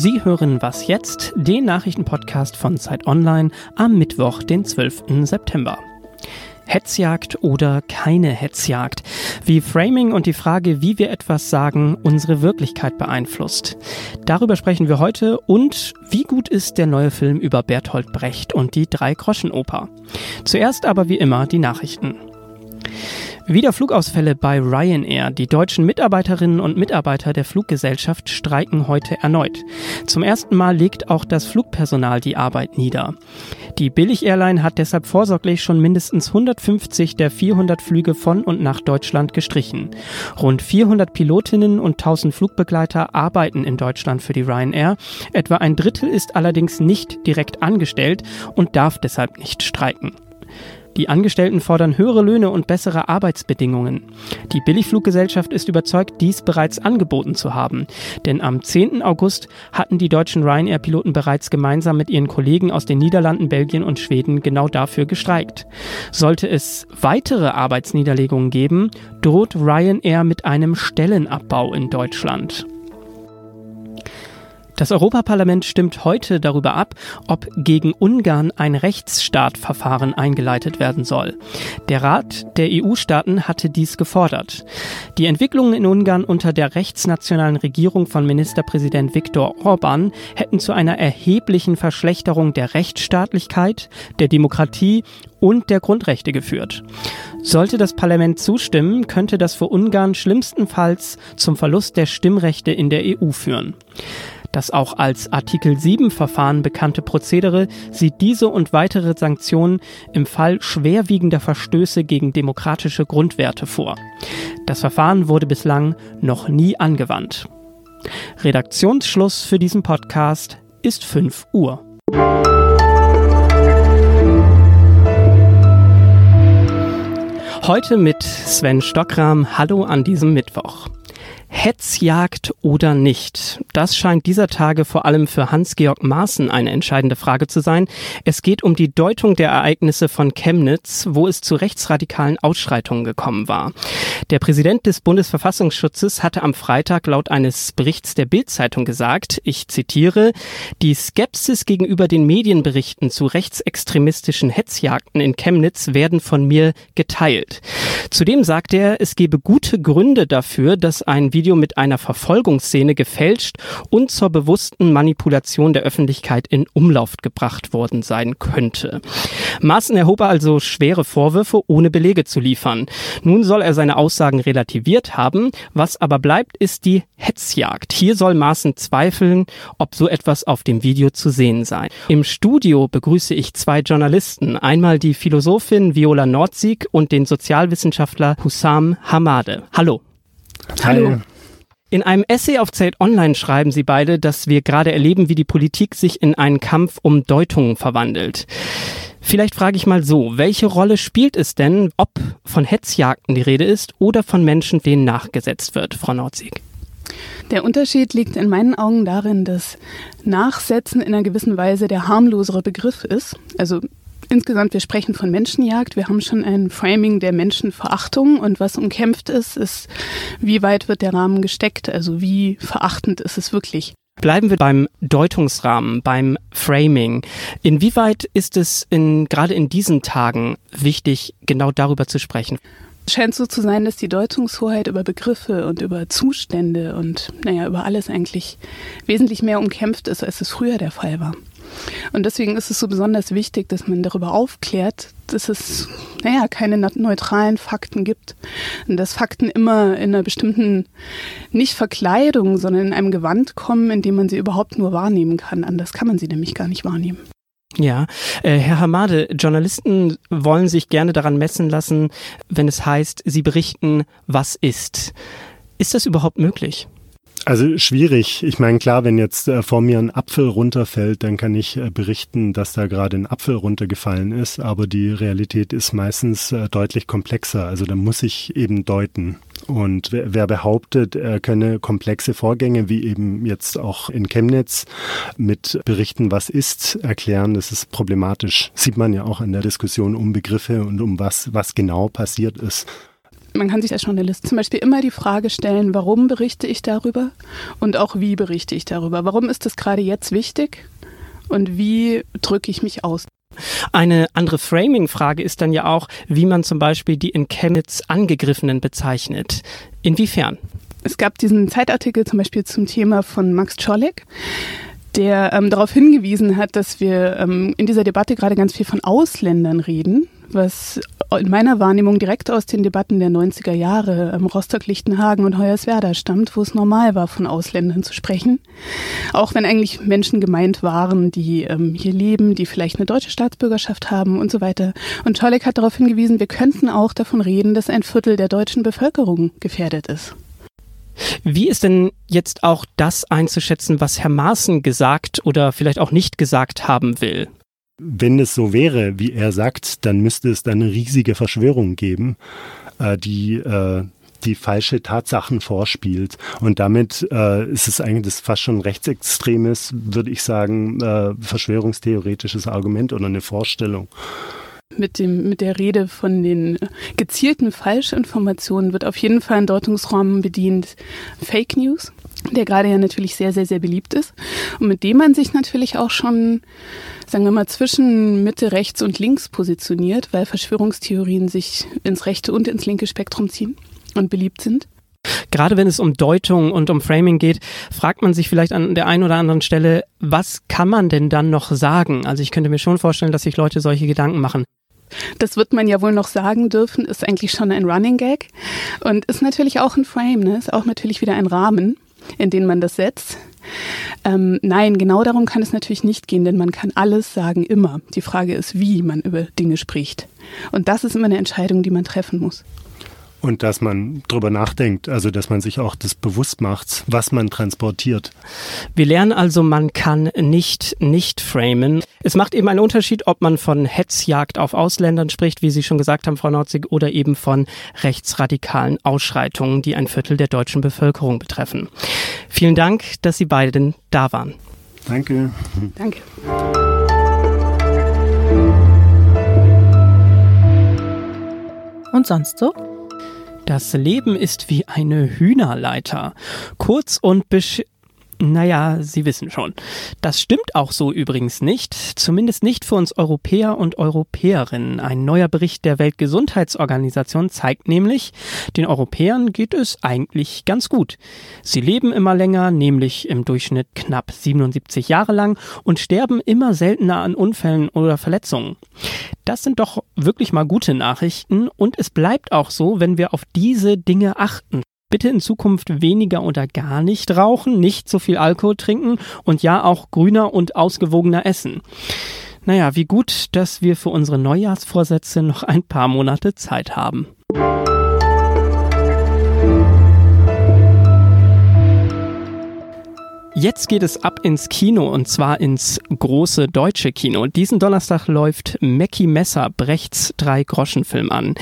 [0.00, 5.26] Sie hören Was jetzt, den Nachrichtenpodcast von Zeit Online am Mittwoch, den 12.
[5.26, 5.76] September.
[6.66, 9.02] Hetzjagd oder keine Hetzjagd.
[9.44, 13.76] Wie Framing und die Frage, wie wir etwas sagen, unsere Wirklichkeit beeinflusst.
[14.24, 18.76] Darüber sprechen wir heute und wie gut ist der neue Film über Bertolt Brecht und
[18.76, 19.88] die Drei-Groschen-Oper.
[20.44, 22.14] Zuerst aber wie immer die Nachrichten.
[23.50, 25.30] Wieder Flugausfälle bei Ryanair.
[25.30, 29.64] Die deutschen Mitarbeiterinnen und Mitarbeiter der Fluggesellschaft streiken heute erneut.
[30.06, 33.14] Zum ersten Mal legt auch das Flugpersonal die Arbeit nieder.
[33.78, 39.32] Die Billig-Airline hat deshalb vorsorglich schon mindestens 150 der 400 Flüge von und nach Deutschland
[39.32, 39.92] gestrichen.
[40.38, 44.98] Rund 400 Pilotinnen und 1000 Flugbegleiter arbeiten in Deutschland für die Ryanair.
[45.32, 48.24] Etwa ein Drittel ist allerdings nicht direkt angestellt
[48.56, 50.12] und darf deshalb nicht streiken.
[50.98, 54.02] Die Angestellten fordern höhere Löhne und bessere Arbeitsbedingungen.
[54.52, 57.86] Die Billigfluggesellschaft ist überzeugt, dies bereits angeboten zu haben.
[58.26, 59.02] Denn am 10.
[59.02, 64.00] August hatten die deutschen Ryanair-Piloten bereits gemeinsam mit ihren Kollegen aus den Niederlanden, Belgien und
[64.00, 65.66] Schweden genau dafür gestreikt.
[66.10, 68.90] Sollte es weitere Arbeitsniederlegungen geben,
[69.20, 72.66] droht Ryanair mit einem Stellenabbau in Deutschland.
[74.78, 76.94] Das Europaparlament stimmt heute darüber ab,
[77.26, 81.36] ob gegen Ungarn ein Rechtsstaatverfahren eingeleitet werden soll.
[81.88, 84.64] Der Rat der EU-Staaten hatte dies gefordert.
[85.18, 90.96] Die Entwicklungen in Ungarn unter der rechtsnationalen Regierung von Ministerpräsident Viktor Orban hätten zu einer
[90.96, 93.90] erheblichen Verschlechterung der Rechtsstaatlichkeit,
[94.20, 95.02] der Demokratie
[95.40, 96.84] und der Grundrechte geführt.
[97.42, 103.02] Sollte das Parlament zustimmen, könnte das für Ungarn schlimmstenfalls zum Verlust der Stimmrechte in der
[103.04, 103.74] EU führen.
[104.52, 109.80] Das auch als Artikel 7 Verfahren bekannte Prozedere sieht diese und weitere Sanktionen
[110.12, 113.96] im Fall schwerwiegender Verstöße gegen demokratische Grundwerte vor.
[114.66, 117.46] Das Verfahren wurde bislang noch nie angewandt.
[118.42, 121.84] Redaktionsschluss für diesen Podcast ist 5 Uhr.
[127.66, 129.58] Heute mit Sven Stockram.
[129.58, 130.88] Hallo an diesem Mittwoch.
[131.48, 133.60] Hetzjagd oder nicht?
[133.72, 137.88] Das scheint dieser Tage vor allem für Hans-Georg Maaßen eine entscheidende Frage zu sein.
[138.24, 143.48] Es geht um die Deutung der Ereignisse von Chemnitz, wo es zu rechtsradikalen Ausschreitungen gekommen
[143.48, 143.72] war.
[144.30, 150.32] Der Präsident des Bundesverfassungsschutzes hatte am Freitag laut eines Berichts der Bild-Zeitung gesagt, ich zitiere,
[150.82, 157.62] die Skepsis gegenüber den Medienberichten zu rechtsextremistischen Hetzjagden in Chemnitz werden von mir geteilt.
[158.10, 163.58] Zudem sagte er, es gebe gute Gründe dafür, dass ein Video mit einer Verfolgungsszene gefälscht
[163.90, 169.00] und zur bewussten Manipulation der Öffentlichkeit in Umlauf gebracht worden sein könnte.
[169.60, 172.86] Maaßen erhob also schwere Vorwürfe, ohne Belege zu liefern.
[173.22, 175.52] Nun soll er seine Aussagen relativiert haben.
[175.74, 177.92] Was aber bleibt, ist die Hetzjagd.
[177.92, 179.46] Hier soll Maaßen zweifeln,
[179.78, 181.86] ob so etwas auf dem Video zu sehen sei.
[182.08, 184.56] Im Studio begrüße ich zwei Journalisten.
[184.56, 189.62] Einmal die Philosophin Viola Nordsieg und den Sozialwissenschaftler Hussam Hamade.
[189.72, 190.00] Hallo.
[190.84, 191.20] Hallo.
[191.90, 195.44] In einem Essay auf Zeit Online schreiben Sie beide, dass wir gerade erleben, wie die
[195.44, 198.46] Politik sich in einen Kampf um Deutungen verwandelt.
[199.20, 202.10] Vielleicht frage ich mal so, welche Rolle spielt es denn, ob
[202.44, 206.62] von Hetzjagden die Rede ist oder von Menschen, denen nachgesetzt wird, Frau Nordsig?
[207.50, 209.78] Der Unterschied liegt in meinen Augen darin, dass
[210.24, 213.36] Nachsetzen in einer gewissen Weise der harmlosere Begriff ist.
[213.56, 213.80] Also
[214.30, 215.96] Insgesamt, wir sprechen von Menschenjagd.
[215.96, 218.40] Wir haben schon ein Framing der Menschenverachtung.
[218.40, 219.88] Und was umkämpft ist, ist,
[220.40, 221.88] wie weit wird der Rahmen gesteckt?
[221.88, 223.94] Also wie verachtend ist es wirklich?
[224.20, 227.22] Bleiben wir beim Deutungsrahmen, beim Framing.
[227.62, 232.58] Inwieweit ist es in, gerade in diesen Tagen wichtig, genau darüber zu sprechen?
[233.06, 237.66] Es scheint so zu sein, dass die Deutungshoheit über Begriffe und über Zustände und naja,
[237.66, 238.58] über alles eigentlich
[239.06, 241.32] wesentlich mehr umkämpft ist, als es früher der Fall war.
[242.12, 245.88] Und deswegen ist es so besonders wichtig, dass man darüber aufklärt, dass es,
[246.22, 248.36] naja, keine neutralen Fakten gibt.
[248.86, 250.86] Und dass Fakten immer in einer bestimmten,
[251.50, 255.64] nicht Verkleidung, sondern in einem Gewand kommen, in dem man sie überhaupt nur wahrnehmen kann.
[255.64, 257.18] Anders kann man sie nämlich gar nicht wahrnehmen.
[257.76, 258.06] Ja,
[258.42, 262.08] äh, Herr Hamade, Journalisten wollen sich gerne daran messen lassen,
[262.48, 265.12] wenn es heißt, sie berichten, was ist.
[265.76, 266.88] Ist das überhaupt möglich?
[267.44, 268.42] Also schwierig.
[268.42, 271.90] Ich meine, klar, wenn jetzt äh, vor mir ein Apfel runterfällt, dann kann ich äh,
[271.90, 277.06] berichten, dass da gerade ein Apfel runtergefallen ist, aber die Realität ist meistens äh, deutlich
[277.06, 277.64] komplexer.
[277.66, 279.36] Also da muss ich eben deuten.
[279.66, 284.84] Und wer, wer behauptet, er könne komplexe Vorgänge, wie eben jetzt auch in Chemnitz,
[285.36, 288.70] mit Berichten, was ist, erklären, das ist problematisch.
[288.74, 292.58] Sieht man ja auch in der Diskussion um Begriffe und um was, was genau passiert
[292.58, 292.86] ist
[293.58, 297.32] Man kann sich als Journalist zum Beispiel immer die Frage stellen, warum berichte ich darüber
[297.80, 299.24] und auch wie berichte ich darüber?
[299.24, 300.88] Warum ist das gerade jetzt wichtig
[301.48, 303.26] und wie drücke ich mich aus?
[303.90, 308.80] Eine andere Framing-Frage ist dann ja auch, wie man zum Beispiel die in Chemnitz Angegriffenen
[308.80, 309.62] bezeichnet.
[310.02, 310.58] Inwiefern?
[311.02, 314.24] Es gab diesen Zeitartikel zum Beispiel zum Thema von Max Czolek,
[315.16, 319.02] der ähm, darauf hingewiesen hat, dass wir ähm, in dieser Debatte gerade ganz viel von
[319.02, 321.00] Ausländern reden, was
[321.38, 326.14] in meiner Wahrnehmung direkt aus den Debatten der 90er Jahre ähm, Rostock, Lichtenhagen und Hoyerswerda
[326.14, 328.60] stammt, wo es normal war, von Ausländern zu sprechen.
[329.32, 334.10] Auch wenn eigentlich Menschen gemeint waren, die ähm, hier leben, die vielleicht eine deutsche Staatsbürgerschaft
[334.10, 334.94] haben und so weiter.
[335.24, 338.82] Und Czolek hat darauf hingewiesen, wir könnten auch davon reden, dass ein Viertel der deutschen
[338.82, 340.34] Bevölkerung gefährdet ist.
[341.42, 346.38] Wie ist denn jetzt auch das einzuschätzen, was Herr Maaßen gesagt oder vielleicht auch nicht
[346.38, 347.48] gesagt haben will?
[347.98, 352.36] Wenn es so wäre, wie er sagt, dann müsste es dann eine riesige Verschwörung geben,
[352.98, 354.04] äh, die äh,
[354.44, 356.38] die falsche Tatsachen vorspielt.
[356.60, 362.66] Und damit äh, ist es eigentlich das fast schon rechtsextremes, würde ich sagen, äh, verschwörungstheoretisches
[362.66, 364.08] Argument oder eine Vorstellung.
[364.96, 366.78] Mit, dem, mit der Rede von den
[367.16, 370.96] gezielten Falschinformationen wird auf jeden Fall ein Deutungsraum bedient.
[371.40, 372.12] Fake News,
[372.52, 374.32] der gerade ja natürlich sehr, sehr, sehr beliebt ist
[374.80, 376.62] und mit dem man sich natürlich auch schon,
[377.26, 382.68] sagen wir mal, zwischen Mitte, rechts und links positioniert, weil Verschwörungstheorien sich ins rechte und
[382.68, 383.76] ins linke Spektrum ziehen
[384.14, 384.88] und beliebt sind.
[385.50, 387.58] Gerade wenn es um Deutung und um Framing geht,
[387.90, 391.50] fragt man sich vielleicht an der einen oder anderen Stelle, was kann man denn dann
[391.50, 392.24] noch sagen?
[392.24, 394.64] Also ich könnte mir schon vorstellen, dass sich Leute solche Gedanken machen.
[395.38, 398.48] Das wird man ja wohl noch sagen dürfen, ist eigentlich schon ein Running Gag
[399.00, 400.58] und ist natürlich auch ein Frame, ne?
[400.58, 401.96] ist auch natürlich wieder ein Rahmen,
[402.36, 403.38] in den man das setzt.
[404.24, 408.00] Ähm, nein, genau darum kann es natürlich nicht gehen, denn man kann alles sagen, immer.
[408.14, 410.28] Die Frage ist, wie man über Dinge spricht.
[410.72, 412.64] Und das ist immer eine Entscheidung, die man treffen muss.
[413.40, 417.50] Und dass man drüber nachdenkt, also dass man sich auch das bewusst macht, was man
[417.50, 418.32] transportiert.
[418.96, 422.02] Wir lernen also, man kann nicht nicht framen.
[422.22, 425.98] Es macht eben einen Unterschied, ob man von Hetzjagd auf Ausländern spricht, wie Sie schon
[425.98, 427.66] gesagt haben, Frau Norzig, oder eben von
[428.02, 431.88] rechtsradikalen Ausschreitungen, die ein Viertel der deutschen Bevölkerung betreffen.
[432.48, 434.54] Vielen Dank, dass Sie beiden da waren.
[435.06, 435.50] Danke.
[435.96, 436.18] Danke.
[442.12, 442.87] Und sonst so?
[443.68, 446.32] Das Leben ist wie eine Hühnerleiter.
[446.78, 447.82] Kurz und besch
[448.40, 449.74] naja, Sie wissen schon.
[450.20, 455.00] Das stimmt auch so übrigens nicht, zumindest nicht für uns Europäer und Europäerinnen.
[455.00, 458.32] Ein neuer Bericht der Weltgesundheitsorganisation zeigt nämlich,
[458.76, 461.18] den Europäern geht es eigentlich ganz gut.
[461.62, 467.18] Sie leben immer länger, nämlich im Durchschnitt knapp 77 Jahre lang und sterben immer seltener
[467.18, 468.76] an Unfällen oder Verletzungen.
[469.44, 473.42] Das sind doch wirklich mal gute Nachrichten und es bleibt auch so, wenn wir auf
[473.56, 478.76] diese Dinge achten bitte in Zukunft weniger oder gar nicht rauchen, nicht so viel Alkohol
[478.76, 481.82] trinken und ja auch grüner und ausgewogener essen.
[482.64, 487.28] Naja, wie gut, dass wir für unsere Neujahrsvorsätze noch ein paar Monate Zeit haben.
[493.60, 497.48] Jetzt geht es ab ins Kino und zwar ins große deutsche Kino.
[497.48, 501.56] Diesen Donnerstag läuft Mackie Messer Brechts Drei-Groschen-Film an.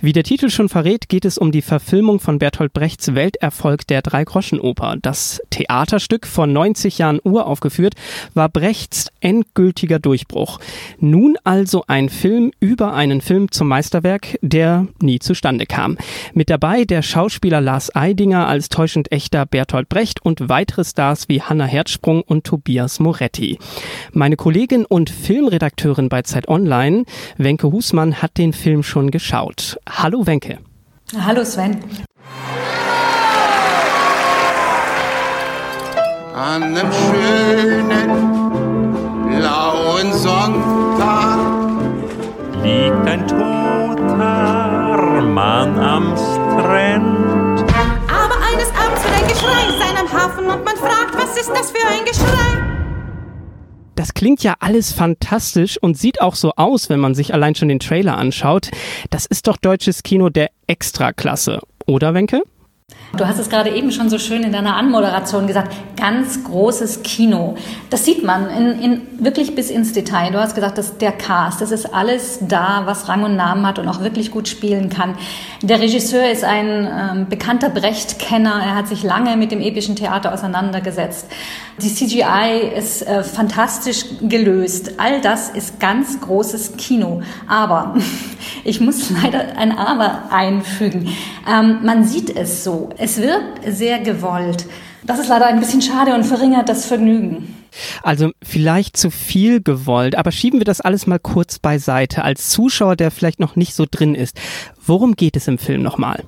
[0.00, 4.02] Wie der Titel schon verrät, geht es um die Verfilmung von Bertolt Brechts Welterfolg der
[4.02, 4.98] Drei-Groschen-Oper.
[5.02, 7.94] Das Theaterstück, von 90 Jahren uraufgeführt,
[8.34, 10.60] war Brechts endgültiger Durchbruch.
[11.00, 15.98] Nun also ein Film über einen Film zum Meisterwerk, der nie zustande kam.
[16.34, 21.31] Mit dabei der Schauspieler Lars Eidinger als täuschend echter Bertolt Brecht und weitere Stars wie
[21.40, 23.58] Hanna Herzsprung und Tobias Moretti.
[24.12, 27.04] Meine Kollegin und Filmredakteurin bei Zeit Online,
[27.38, 29.78] Wenke Husmann, hat den Film schon geschaut.
[29.88, 30.58] Hallo Wenke.
[31.18, 31.78] Hallo Sven.
[36.34, 38.10] An einem schönen
[39.28, 41.38] blauen Sonntag
[42.62, 47.21] liegt ein toter Mann am Strand.
[50.22, 52.62] Hafen und man fragt, was ist das für ein Geschrei?
[53.96, 57.68] Das klingt ja alles fantastisch und sieht auch so aus, wenn man sich allein schon
[57.68, 58.70] den Trailer anschaut.
[59.10, 62.42] Das ist doch deutsches Kino der Extraklasse, oder Wenke?
[63.14, 67.56] Du hast es gerade eben schon so schön in deiner Anmoderation gesagt, ganz großes Kino.
[67.90, 70.32] Das sieht man in, in, wirklich bis ins Detail.
[70.32, 73.78] Du hast gesagt, dass der Cast, das ist alles da, was Rang und Namen hat
[73.78, 75.14] und auch wirklich gut spielen kann.
[75.60, 78.62] Der Regisseur ist ein ähm, bekannter Brecht-Kenner.
[78.64, 81.26] Er hat sich lange mit dem epischen Theater auseinandergesetzt.
[81.82, 84.92] Die CGI ist äh, fantastisch gelöst.
[84.96, 87.20] All das ist ganz großes Kino.
[87.46, 87.94] Aber
[88.64, 91.08] Ich muss leider ein Aber einfügen.
[91.48, 92.90] Ähm, man sieht es so.
[92.98, 94.66] Es wirkt sehr gewollt.
[95.04, 97.56] Das ist leider ein bisschen schade und verringert das Vergnügen.
[98.02, 102.22] Also vielleicht zu viel gewollt, aber schieben wir das alles mal kurz beiseite.
[102.22, 104.38] Als Zuschauer, der vielleicht noch nicht so drin ist,
[104.86, 106.24] worum geht es im Film nochmal?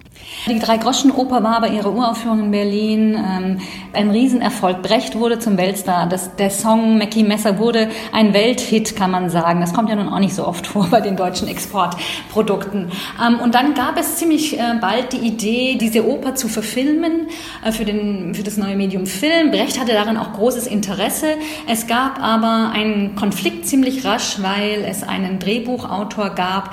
[0.46, 3.60] Die Drei-Groschen-Oper war bei ihrer Uraufführung in Berlin ähm,
[3.92, 4.82] ein Riesenerfolg.
[4.82, 6.08] Brecht wurde zum Weltstar.
[6.08, 9.60] Das, der Song Mackie Messer wurde ein Welthit, kann man sagen.
[9.60, 12.92] Das kommt ja nun auch nicht so oft vor bei den deutschen Exportprodukten.
[13.24, 17.28] Ähm, und dann gab es ziemlich äh, bald die Idee, diese Oper zu verfilmen
[17.64, 19.50] äh, für, den, für das neue Medium Film.
[19.50, 21.26] Brecht hatte daran auch großes Interesse.
[21.66, 26.72] Es gab aber einen Konflikt ziemlich rasch, weil es einen Drehbuchautor gab,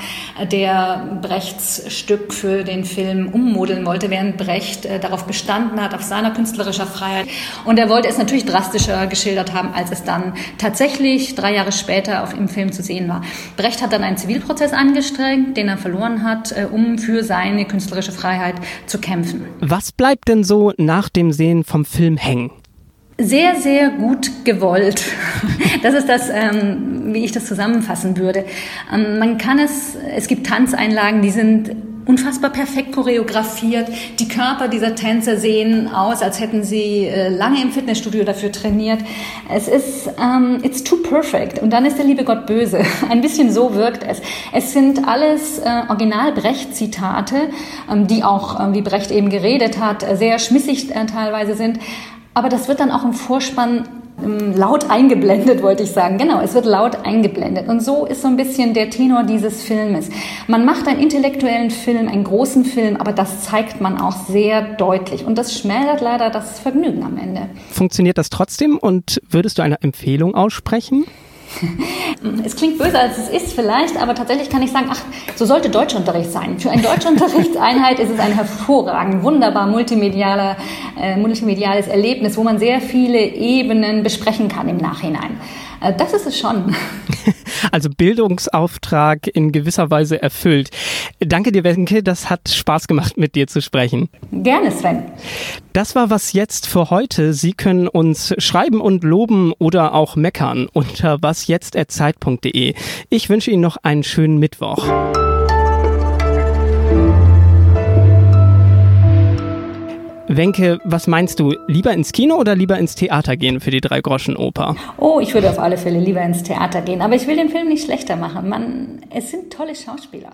[0.51, 6.01] der Brechts Stück für den Film ummodeln wollte, während Brecht äh, darauf bestanden hat, auf
[6.01, 7.27] seiner künstlerischer Freiheit.
[7.65, 12.23] Und er wollte es natürlich drastischer geschildert haben, als es dann tatsächlich drei Jahre später
[12.23, 13.21] auf, im Film zu sehen war.
[13.57, 18.11] Brecht hat dann einen Zivilprozess angestrengt, den er verloren hat, äh, um für seine künstlerische
[18.11, 19.45] Freiheit zu kämpfen.
[19.59, 22.51] Was bleibt denn so nach dem Sehen vom Film hängen?
[23.21, 25.03] Sehr, sehr gut gewollt.
[25.83, 28.45] Das ist das, ähm, wie ich das zusammenfassen würde.
[28.93, 31.71] Ähm, man kann es, es gibt Tanzeinlagen, die sind
[32.05, 33.89] unfassbar perfekt choreografiert.
[34.19, 38.99] Die Körper dieser Tänzer sehen aus, als hätten sie äh, lange im Fitnessstudio dafür trainiert.
[39.49, 41.59] Es ist, ähm, it's too perfect.
[41.59, 42.81] Und dann ist der liebe Gott böse.
[43.09, 44.21] Ein bisschen so wirkt es.
[44.53, 47.49] Es sind alles äh, Original Brecht-Zitate,
[47.91, 51.79] ähm, die auch, äh, wie Brecht eben geredet hat, sehr schmissig äh, teilweise sind.
[52.33, 53.87] Aber das wird dann auch im Vorspann
[54.23, 56.17] ähm, laut eingeblendet, wollte ich sagen.
[56.17, 57.67] Genau, es wird laut eingeblendet.
[57.67, 60.09] Und so ist so ein bisschen der Tenor dieses Filmes.
[60.47, 65.25] Man macht einen intellektuellen Film, einen großen Film, aber das zeigt man auch sehr deutlich.
[65.25, 67.49] Und das schmälert leider das Vergnügen am Ende.
[67.71, 71.05] Funktioniert das trotzdem und würdest du eine Empfehlung aussprechen?
[72.43, 75.01] Es klingt böse, als es ist vielleicht, aber tatsächlich kann ich sagen, ach,
[75.35, 76.59] so sollte Deutschunterricht sein.
[76.59, 80.57] Für eine Deutschunterrichtseinheit ist es ein hervorragend, wunderbar multimedialer,
[80.99, 85.37] äh, multimediales Erlebnis, wo man sehr viele Ebenen besprechen kann im Nachhinein.
[85.81, 86.75] Äh, das ist es schon.
[87.71, 90.71] Also Bildungsauftrag in gewisser Weise erfüllt.
[91.19, 92.01] Danke dir, Wenke.
[92.01, 94.09] Das hat Spaß gemacht, mit dir zu sprechen.
[94.31, 95.03] Gerne, Sven.
[95.73, 97.33] Das war was jetzt für heute.
[97.33, 101.19] Sie können uns schreiben und loben oder auch meckern unter
[102.01, 102.73] wasjetzt.zeit.de.
[103.09, 104.85] Ich wünsche Ihnen noch einen schönen Mittwoch.
[110.27, 111.53] Wenke, was meinst du?
[111.67, 114.77] Lieber ins Kino oder lieber ins Theater gehen für die Drei-Groschen-Oper?
[114.97, 117.01] Oh, ich würde auf alle Fälle lieber ins Theater gehen.
[117.01, 118.47] Aber ich will den Film nicht schlechter machen.
[118.47, 120.31] Man, es sind tolle Schauspieler.